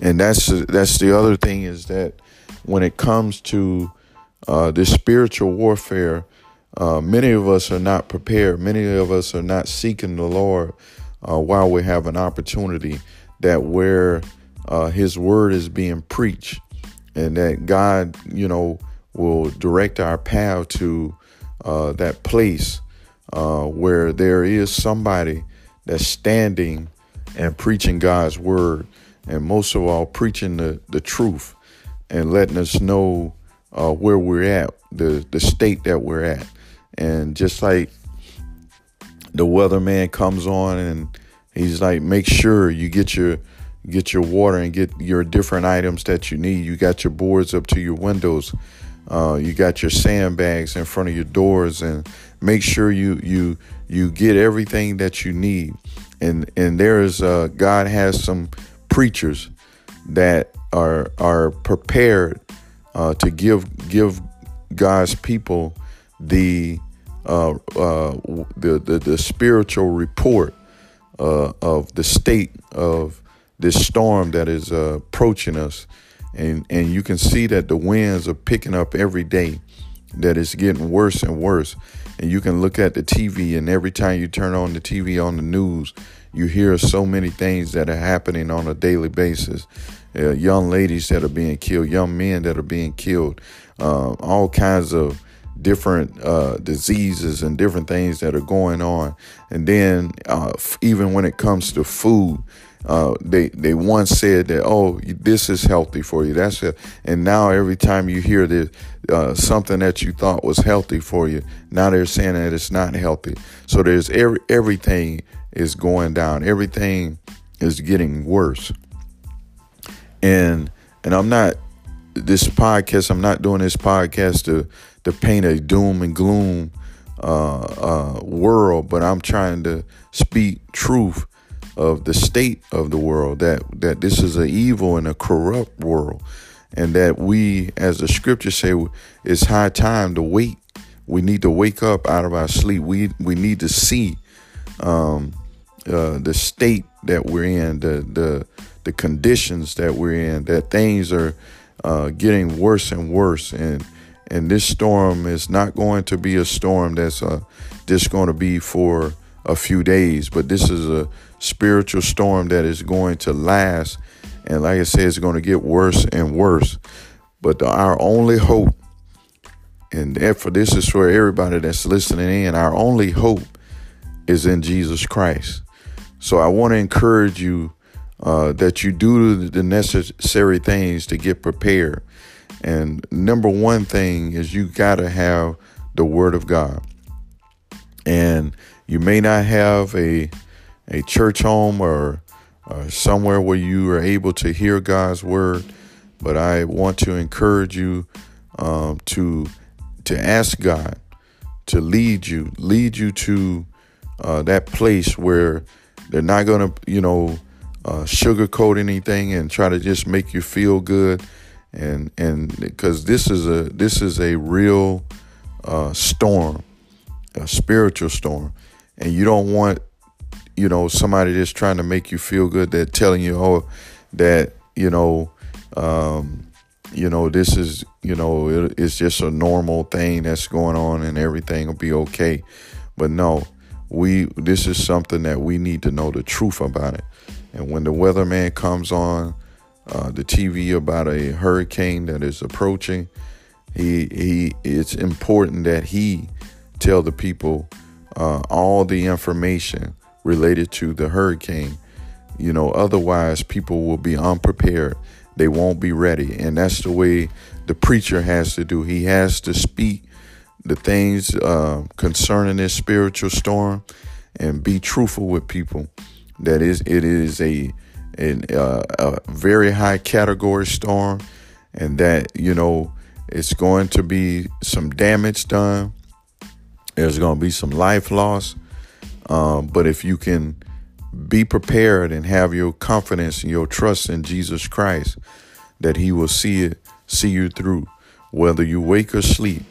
And 0.00 0.20
that's 0.20 0.46
that's 0.46 0.98
the 0.98 1.16
other 1.16 1.36
thing 1.36 1.62
is 1.62 1.86
that 1.86 2.14
when 2.64 2.82
it 2.82 2.96
comes 2.96 3.40
to 3.40 3.90
uh, 4.48 4.70
this 4.70 4.92
spiritual 4.92 5.52
warfare, 5.52 6.24
uh, 6.76 7.00
many 7.00 7.30
of 7.30 7.48
us 7.48 7.70
are 7.70 7.78
not 7.78 8.08
prepared. 8.08 8.60
Many 8.60 8.84
of 8.84 9.10
us 9.10 9.34
are 9.34 9.42
not 9.42 9.68
seeking 9.68 10.16
the 10.16 10.22
Lord 10.24 10.72
uh, 11.28 11.38
while 11.38 11.70
we 11.70 11.82
have 11.82 12.06
an 12.06 12.16
opportunity 12.16 13.00
that 13.40 13.62
where 13.62 14.22
uh, 14.68 14.90
His 14.90 15.18
word 15.18 15.52
is 15.52 15.68
being 15.68 16.02
preached, 16.02 16.60
and 17.14 17.36
that 17.36 17.66
God, 17.66 18.16
you 18.32 18.48
know, 18.48 18.78
will 19.12 19.50
direct 19.50 20.00
our 20.00 20.16
path 20.16 20.68
to 20.68 21.14
uh, 21.64 21.92
that 21.92 22.22
place 22.22 22.80
uh, 23.32 23.64
where 23.64 24.12
there 24.12 24.44
is 24.44 24.74
somebody 24.74 25.44
that's 25.84 26.06
standing 26.06 26.88
and 27.36 27.56
preaching 27.56 27.98
God's 27.98 28.38
word, 28.38 28.86
and 29.26 29.44
most 29.44 29.74
of 29.74 29.82
all, 29.82 30.06
preaching 30.06 30.56
the, 30.56 30.80
the 30.88 31.00
truth 31.00 31.54
and 32.12 32.30
letting 32.30 32.58
us 32.58 32.80
know 32.80 33.34
uh, 33.72 33.90
where 33.90 34.18
we're 34.18 34.44
at, 34.44 34.70
the, 34.92 35.26
the 35.30 35.40
state 35.40 35.82
that 35.84 36.00
we're 36.00 36.22
at. 36.22 36.46
And 36.98 37.34
just 37.34 37.62
like 37.62 37.90
the 39.32 39.46
weatherman 39.46 40.12
comes 40.12 40.46
on 40.46 40.78
and 40.78 41.08
he's 41.54 41.80
like, 41.80 42.02
make 42.02 42.26
sure 42.26 42.70
you 42.70 42.88
get 42.88 43.16
your 43.16 43.38
get 43.88 44.12
your 44.12 44.22
water 44.22 44.58
and 44.58 44.72
get 44.72 44.92
your 45.00 45.24
different 45.24 45.66
items 45.66 46.04
that 46.04 46.30
you 46.30 46.36
need. 46.36 46.64
You 46.64 46.76
got 46.76 47.02
your 47.02 47.10
boards 47.10 47.54
up 47.54 47.66
to 47.68 47.80
your 47.80 47.94
windows. 47.94 48.54
Uh, 49.08 49.34
you 49.34 49.52
got 49.54 49.82
your 49.82 49.90
sandbags 49.90 50.76
in 50.76 50.84
front 50.84 51.08
of 51.08 51.14
your 51.16 51.24
doors, 51.24 51.82
and 51.82 52.08
make 52.40 52.62
sure 52.62 52.92
you 52.92 53.18
you 53.22 53.58
you 53.88 54.10
get 54.10 54.36
everything 54.36 54.98
that 54.98 55.24
you 55.24 55.32
need. 55.32 55.74
And 56.20 56.48
and 56.56 56.78
there 56.78 57.02
is 57.02 57.20
uh, 57.22 57.48
God 57.56 57.88
has 57.88 58.22
some 58.22 58.50
preachers 58.88 59.50
that 60.10 60.54
are 60.72 61.10
are 61.18 61.50
prepared 61.50 62.40
uh, 62.94 63.14
to 63.14 63.30
give 63.30 63.88
give 63.88 64.20
God's 64.74 65.14
people 65.14 65.76
the 66.20 66.78
uh, 67.24 67.50
uh, 67.76 68.16
the, 68.56 68.80
the, 68.84 68.98
the 68.98 69.18
spiritual 69.18 69.90
report 69.90 70.54
uh, 71.18 71.52
of 71.62 71.94
the 71.94 72.02
state 72.02 72.50
of 72.72 73.22
this 73.58 73.86
storm 73.86 74.32
that 74.32 74.48
is 74.48 74.72
uh, 74.72 74.94
approaching 74.96 75.56
us, 75.56 75.86
and 76.34 76.66
and 76.68 76.88
you 76.88 77.02
can 77.02 77.18
see 77.18 77.46
that 77.46 77.68
the 77.68 77.76
winds 77.76 78.26
are 78.26 78.34
picking 78.34 78.74
up 78.74 78.94
every 78.94 79.24
day, 79.24 79.60
that 80.14 80.36
it's 80.36 80.54
getting 80.54 80.90
worse 80.90 81.22
and 81.22 81.40
worse, 81.40 81.76
and 82.18 82.30
you 82.30 82.40
can 82.40 82.60
look 82.60 82.78
at 82.78 82.94
the 82.94 83.02
TV, 83.02 83.56
and 83.56 83.68
every 83.68 83.90
time 83.90 84.18
you 84.18 84.26
turn 84.26 84.54
on 84.54 84.72
the 84.72 84.80
TV 84.80 85.24
on 85.24 85.36
the 85.36 85.42
news, 85.42 85.92
you 86.34 86.46
hear 86.46 86.76
so 86.78 87.06
many 87.06 87.30
things 87.30 87.72
that 87.72 87.88
are 87.88 87.96
happening 87.96 88.50
on 88.50 88.66
a 88.66 88.74
daily 88.74 89.08
basis. 89.08 89.66
Uh, 90.16 90.30
young 90.30 90.68
ladies 90.70 91.08
that 91.08 91.24
are 91.24 91.28
being 91.28 91.56
killed, 91.56 91.88
young 91.88 92.16
men 92.16 92.42
that 92.42 92.58
are 92.58 92.62
being 92.62 92.92
killed, 92.92 93.40
uh, 93.80 94.12
all 94.14 94.48
kinds 94.48 94.92
of 94.92 95.22
different 95.60 96.20
uh, 96.22 96.56
diseases 96.58 97.42
and 97.42 97.56
different 97.56 97.88
things 97.88 98.20
that 98.20 98.34
are 98.34 98.40
going 98.40 98.82
on. 98.82 99.14
And 99.50 99.66
then, 99.66 100.12
uh, 100.26 100.52
even 100.80 101.12
when 101.12 101.24
it 101.24 101.36
comes 101.36 101.72
to 101.72 101.84
food, 101.84 102.42
uh, 102.84 103.14
they 103.20 103.48
they 103.50 103.74
once 103.74 104.10
said 104.10 104.48
that 104.48 104.64
oh 104.64 104.98
this 105.04 105.48
is 105.48 105.62
healthy 105.62 106.02
for 106.02 106.24
you. 106.24 106.34
That's 106.34 106.62
it 106.62 106.76
and 107.04 107.22
now 107.22 107.50
every 107.50 107.76
time 107.76 108.08
you 108.08 108.20
hear 108.20 108.46
this 108.46 108.70
uh, 109.08 109.34
something 109.34 109.78
that 109.78 110.02
you 110.02 110.12
thought 110.12 110.42
was 110.42 110.58
healthy 110.58 110.98
for 110.98 111.28
you 111.28 111.42
now 111.70 111.90
they're 111.90 112.06
saying 112.06 112.34
that 112.34 112.52
it's 112.52 112.72
not 112.72 112.94
healthy. 112.94 113.34
So 113.66 113.82
there's 113.84 114.10
every 114.10 114.40
everything 114.48 115.22
is 115.52 115.74
going 115.74 116.14
down. 116.14 116.42
Everything 116.44 117.18
is 117.60 117.80
getting 117.80 118.24
worse 118.24 118.72
and 120.22 120.70
and 121.04 121.14
I'm 121.14 121.28
not 121.28 121.54
this 122.14 122.44
podcast 122.44 123.10
I'm 123.10 123.20
not 123.20 123.42
doing 123.42 123.60
this 123.60 123.76
podcast 123.76 124.44
to 124.44 124.68
to 125.04 125.12
paint 125.12 125.44
a 125.44 125.60
doom 125.60 126.02
and 126.02 126.14
gloom 126.14 126.72
uh, 127.22 127.60
uh, 127.60 128.20
world 128.24 128.88
but 128.88 129.02
I'm 129.02 129.20
trying 129.20 129.62
to 129.64 129.84
speak 130.10 130.72
truth 130.72 131.26
of 131.76 132.04
the 132.04 132.14
state 132.14 132.62
of 132.72 132.90
the 132.90 132.98
world 132.98 133.38
that 133.40 133.62
that 133.80 134.00
this 134.00 134.20
is 134.20 134.36
an 134.36 134.48
evil 134.48 134.96
and 134.96 135.08
a 135.08 135.14
corrupt 135.14 135.80
world 135.80 136.22
and 136.74 136.94
that 136.94 137.18
we 137.18 137.70
as 137.76 137.98
the 137.98 138.08
scriptures 138.08 138.56
say 138.56 138.74
it's 139.24 139.44
high 139.44 139.68
time 139.68 140.14
to 140.14 140.22
wake 140.22 140.56
we 141.06 141.22
need 141.22 141.42
to 141.42 141.50
wake 141.50 141.82
up 141.82 142.08
out 142.08 142.24
of 142.24 142.32
our 142.32 142.48
sleep. 142.48 142.82
We 142.82 143.10
we 143.20 143.34
need 143.34 143.60
to 143.60 143.68
see 143.68 144.16
um, 144.80 145.32
uh, 145.86 146.18
the 146.18 146.34
state 146.34 146.84
that 147.04 147.26
we're 147.26 147.44
in 147.44 147.80
the 147.80 148.06
the 148.12 148.46
the 148.84 148.92
conditions 148.92 149.74
that 149.76 149.94
we're 149.94 150.14
in 150.14 150.44
that 150.44 150.70
things 150.70 151.12
are 151.12 151.34
uh, 151.84 152.10
getting 152.10 152.58
worse 152.58 152.92
and 152.92 153.10
worse 153.10 153.52
and 153.52 153.84
and 154.32 154.50
this 154.50 154.64
storm 154.64 155.26
is 155.26 155.50
not 155.50 155.74
going 155.74 156.04
to 156.04 156.16
be 156.16 156.36
a 156.36 156.44
storm 156.46 156.94
that's 156.94 157.22
uh, 157.22 157.40
just 157.86 158.10
going 158.10 158.28
to 158.28 158.32
be 158.32 158.58
for 158.58 159.12
a 159.44 159.54
few 159.54 159.82
days, 159.82 160.30
but 160.30 160.48
this 160.48 160.70
is 160.70 160.88
a 160.88 161.06
spiritual 161.38 162.00
storm 162.00 162.48
that 162.48 162.64
is 162.64 162.82
going 162.82 163.18
to 163.18 163.32
last. 163.34 163.98
And 164.46 164.62
like 164.62 164.80
I 164.80 164.84
said, 164.84 165.06
it's 165.06 165.18
going 165.18 165.34
to 165.34 165.42
get 165.42 165.62
worse 165.62 166.06
and 166.06 166.34
worse. 166.34 166.78
But 167.42 167.58
the, 167.58 167.66
our 167.66 168.00
only 168.00 168.38
hope, 168.38 168.74
and 169.92 170.16
for 170.36 170.50
this 170.50 170.74
is 170.74 170.88
for 170.88 171.10
everybody 171.10 171.58
that's 171.58 171.84
listening 171.84 172.44
in, 172.44 172.54
our 172.54 172.74
only 172.74 173.10
hope 173.10 173.42
is 174.26 174.46
in 174.46 174.62
Jesus 174.62 175.04
Christ. 175.04 175.62
So 176.20 176.38
I 176.38 176.46
want 176.46 176.72
to 176.72 176.76
encourage 176.76 177.42
you 177.42 177.74
uh, 178.22 178.52
that 178.52 178.82
you 178.82 178.92
do 178.92 179.48
the 179.48 179.62
necessary 179.62 180.58
things 180.58 181.06
to 181.06 181.16
get 181.16 181.42
prepared. 181.42 182.02
And 182.62 183.04
number 183.10 183.48
one 183.48 183.84
thing 183.84 184.32
is 184.32 184.54
you 184.54 184.66
got 184.66 184.96
to 184.96 185.10
have 185.10 185.56
the 185.94 186.04
Word 186.04 186.34
of 186.34 186.46
God. 186.46 186.84
And 188.06 188.56
you 188.86 188.98
may 189.00 189.20
not 189.20 189.44
have 189.44 189.94
a 189.94 190.30
a 190.88 191.02
church 191.02 191.42
home 191.42 191.80
or, 191.80 192.22
or 192.66 192.90
somewhere 192.90 193.40
where 193.40 193.56
you 193.56 193.90
are 193.90 194.00
able 194.00 194.32
to 194.34 194.52
hear 194.52 194.80
God's 194.80 195.22
word, 195.22 195.64
but 196.20 196.36
I 196.36 196.64
want 196.64 196.98
to 196.98 197.14
encourage 197.14 197.76
you 197.76 198.06
um, 198.58 198.98
to 199.06 199.46
to 200.04 200.18
ask 200.18 200.58
God 200.58 200.98
to 201.66 201.80
lead 201.80 202.26
you, 202.26 202.52
lead 202.58 202.96
you 202.96 203.12
to 203.12 203.64
uh, 204.18 204.42
that 204.42 204.66
place 204.66 205.16
where 205.16 205.64
they're 206.10 206.20
not 206.20 206.44
going 206.44 206.72
to, 206.72 206.90
you 206.90 207.00
know, 207.00 207.38
uh, 207.84 208.04
sugarcoat 208.04 208.78
anything 208.78 209.32
and 209.34 209.50
try 209.50 209.68
to 209.68 209.78
just 209.78 210.06
make 210.06 210.32
you 210.32 210.40
feel 210.40 210.80
good, 210.80 211.22
and 211.72 212.10
and 212.18 212.56
because 212.60 213.04
this 213.04 213.30
is 213.30 213.46
a 213.46 213.64
this 213.64 214.02
is 214.02 214.20
a 214.20 214.36
real 214.36 215.04
uh, 215.64 215.92
storm, 215.92 216.62
a 217.34 217.46
spiritual 217.48 218.08
storm, 218.08 218.52
and 218.98 219.12
you 219.12 219.24
don't 219.24 219.52
want 219.52 219.80
you 220.56 220.68
know 220.68 220.88
somebody 220.88 221.32
just 221.32 221.56
trying 221.56 221.76
to 221.76 221.82
make 221.82 222.12
you 222.12 222.18
feel 222.18 222.48
good 222.48 222.70
that 222.70 222.92
telling 222.92 223.22
you 223.22 223.36
oh 223.36 223.68
that 224.12 224.52
you 224.76 224.90
know 224.90 225.30
um, 225.76 226.46
you 226.92 227.08
know 227.08 227.28
this 227.28 227.56
is 227.56 227.84
you 228.02 228.14
know 228.14 228.48
it, 228.48 228.74
it's 228.78 228.96
just 228.96 229.20
a 229.20 229.30
normal 229.30 229.84
thing 229.84 230.22
that's 230.22 230.46
going 230.46 230.76
on 230.76 231.02
and 231.02 231.18
everything 231.18 231.66
will 231.66 231.74
be 231.74 231.92
okay. 231.92 232.42
But 232.96 233.10
no 233.10 233.42
we 233.88 234.24
this 234.36 234.66
is 234.66 234.82
something 234.82 235.22
that 235.22 235.40
we 235.40 235.58
need 235.58 235.82
to 235.82 235.90
know 235.90 236.10
the 236.10 236.22
truth 236.22 236.60
about 236.60 236.94
it 236.94 237.04
and 237.52 237.70
when 237.70 237.84
the 237.84 237.92
weatherman 237.92 238.54
comes 238.54 238.90
on 238.92 239.34
uh, 239.88 240.10
the 240.10 240.24
TV 240.24 240.74
about 240.74 241.08
a 241.08 241.32
hurricane 241.32 242.06
that 242.06 242.22
is 242.22 242.42
approaching 242.42 243.08
he 243.74 244.08
he 244.12 244.52
it's 244.64 244.94
important 244.94 245.64
that 245.64 245.84
he 245.84 246.28
tell 246.78 247.02
the 247.02 247.12
people 247.12 247.68
uh, 248.16 248.40
all 248.50 248.84
the 248.84 249.06
information 249.06 249.94
related 250.24 250.70
to 250.72 250.92
the 250.94 251.08
hurricane. 251.08 251.78
You 252.38 252.52
know, 252.52 252.70
otherwise, 252.70 253.42
people 253.42 253.84
will 253.84 253.98
be 253.98 254.16
unprepared. 254.16 254.96
They 255.36 255.48
won't 255.48 255.80
be 255.80 255.92
ready. 255.92 256.38
And 256.38 256.58
that's 256.58 256.82
the 256.82 256.90
way 256.90 257.28
the 257.66 257.74
preacher 257.74 258.22
has 258.22 258.54
to 258.56 258.64
do. 258.64 258.82
He 258.82 259.04
has 259.04 259.40
to 259.42 259.54
speak 259.54 260.04
the 260.64 260.76
things 260.76 261.34
uh, 261.34 261.84
concerning 261.96 262.56
this 262.56 262.74
spiritual 262.74 263.30
storm 263.30 263.84
and 264.36 264.62
be 264.62 264.80
truthful 264.80 265.26
with 265.26 265.48
people. 265.48 265.88
That 266.42 266.62
is, 266.62 266.80
it 266.82 267.04
is 267.04 267.40
a, 267.40 267.72
uh, 268.18 268.82
a 268.98 269.20
very 269.28 269.70
high 269.70 269.98
category 269.98 270.66
storm, 270.66 271.20
and 271.74 271.98
that 271.98 272.32
you 272.34 272.54
know 272.54 272.92
it's 273.28 273.54
going 273.54 273.88
to 273.88 274.02
be 274.02 274.48
some 274.62 274.90
damage 274.90 275.48
done. 275.48 275.92
There's 276.94 277.18
going 277.18 277.38
to 277.38 277.40
be 277.40 277.50
some 277.50 277.70
life 277.70 278.10
loss, 278.10 278.54
um, 279.30 279.68
but 279.68 279.86
if 279.86 280.04
you 280.04 280.16
can 280.16 280.62
be 281.28 281.44
prepared 281.44 282.12
and 282.12 282.26
have 282.26 282.52
your 282.52 282.72
confidence 282.72 283.42
and 283.42 283.50
your 283.50 283.66
trust 283.66 284.10
in 284.10 284.22
Jesus 284.22 284.68
Christ, 284.68 285.18
that 285.80 285.96
He 285.96 286.12
will 286.12 286.28
see 286.28 286.64
it, 286.64 286.78
see 287.06 287.30
you 287.30 287.48
through, 287.48 287.86
whether 288.30 288.62
you 288.62 288.80
wake 288.80 289.14
or 289.14 289.22
sleep 289.22 289.62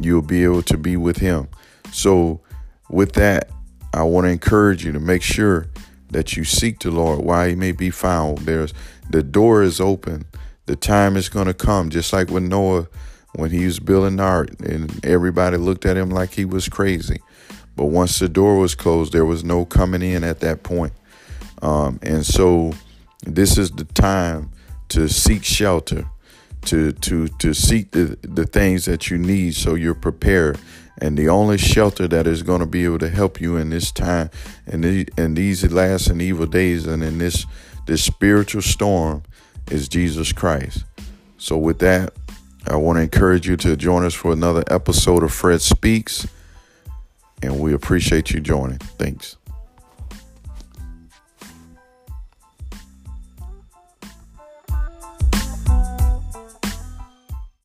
you'll 0.00 0.22
be 0.22 0.42
able 0.44 0.62
to 0.62 0.76
be 0.76 0.96
with 0.96 1.18
Him. 1.18 1.48
So, 1.92 2.40
with 2.88 3.12
that, 3.12 3.50
I 3.92 4.02
want 4.02 4.26
to 4.26 4.30
encourage 4.30 4.84
you 4.84 4.92
to 4.92 5.00
make 5.00 5.22
sure 5.22 5.66
that 6.10 6.36
you 6.36 6.44
seek 6.44 6.80
the 6.80 6.90
Lord 6.90 7.24
while 7.24 7.48
He 7.48 7.54
may 7.54 7.72
be 7.72 7.90
found. 7.90 8.38
There's 8.38 8.74
the 9.08 9.22
door 9.22 9.62
is 9.62 9.80
open. 9.80 10.26
The 10.66 10.76
time 10.76 11.16
is 11.16 11.28
going 11.28 11.46
to 11.46 11.54
come, 11.54 11.90
just 11.90 12.12
like 12.12 12.30
with 12.30 12.44
Noah 12.44 12.86
when 13.34 13.50
he 13.50 13.64
was 13.64 13.78
building 13.78 14.16
the 14.16 14.22
ark, 14.22 14.50
and 14.60 15.04
everybody 15.04 15.56
looked 15.56 15.86
at 15.86 15.96
him 15.96 16.10
like 16.10 16.32
he 16.32 16.44
was 16.44 16.68
crazy. 16.68 17.20
But 17.76 17.86
once 17.86 18.18
the 18.18 18.28
door 18.28 18.58
was 18.58 18.74
closed, 18.74 19.12
there 19.12 19.24
was 19.24 19.44
no 19.44 19.64
coming 19.64 20.02
in 20.02 20.24
at 20.24 20.40
that 20.40 20.62
point. 20.62 20.92
Um, 21.62 21.98
and 22.02 22.24
so, 22.24 22.72
this 23.24 23.58
is 23.58 23.70
the 23.70 23.84
time 23.84 24.50
to 24.88 25.08
seek 25.08 25.44
shelter 25.44 26.06
to 26.62 26.92
to 26.92 27.28
to 27.28 27.54
seek 27.54 27.90
the, 27.92 28.18
the 28.22 28.46
things 28.46 28.84
that 28.84 29.10
you 29.10 29.18
need 29.18 29.54
so 29.54 29.74
you're 29.74 29.94
prepared 29.94 30.58
and 31.00 31.16
the 31.16 31.28
only 31.28 31.56
shelter 31.56 32.06
that 32.06 32.26
is 32.26 32.42
going 32.42 32.60
to 32.60 32.66
be 32.66 32.84
able 32.84 32.98
to 32.98 33.08
help 33.08 33.40
you 33.40 33.56
in 33.56 33.70
this 33.70 33.90
time 33.90 34.30
and 34.66 34.84
the, 34.84 35.08
these 35.16 35.70
last 35.72 36.08
and 36.08 36.20
evil 36.20 36.46
days 36.46 36.86
and 36.86 37.02
in 37.02 37.18
this 37.18 37.46
this 37.86 38.04
spiritual 38.04 38.62
storm 38.62 39.22
is 39.70 39.88
Jesus 39.88 40.32
Christ. 40.32 40.84
So 41.38 41.56
with 41.56 41.78
that, 41.80 42.12
I 42.66 42.76
want 42.76 42.98
to 42.98 43.02
encourage 43.02 43.48
you 43.48 43.56
to 43.58 43.76
join 43.76 44.04
us 44.04 44.14
for 44.14 44.32
another 44.32 44.62
episode 44.68 45.22
of 45.22 45.32
Fred 45.32 45.60
Speaks 45.60 46.26
and 47.42 47.58
we 47.58 47.72
appreciate 47.72 48.30
you 48.30 48.40
joining. 48.40 48.78
Thanks. 48.78 49.36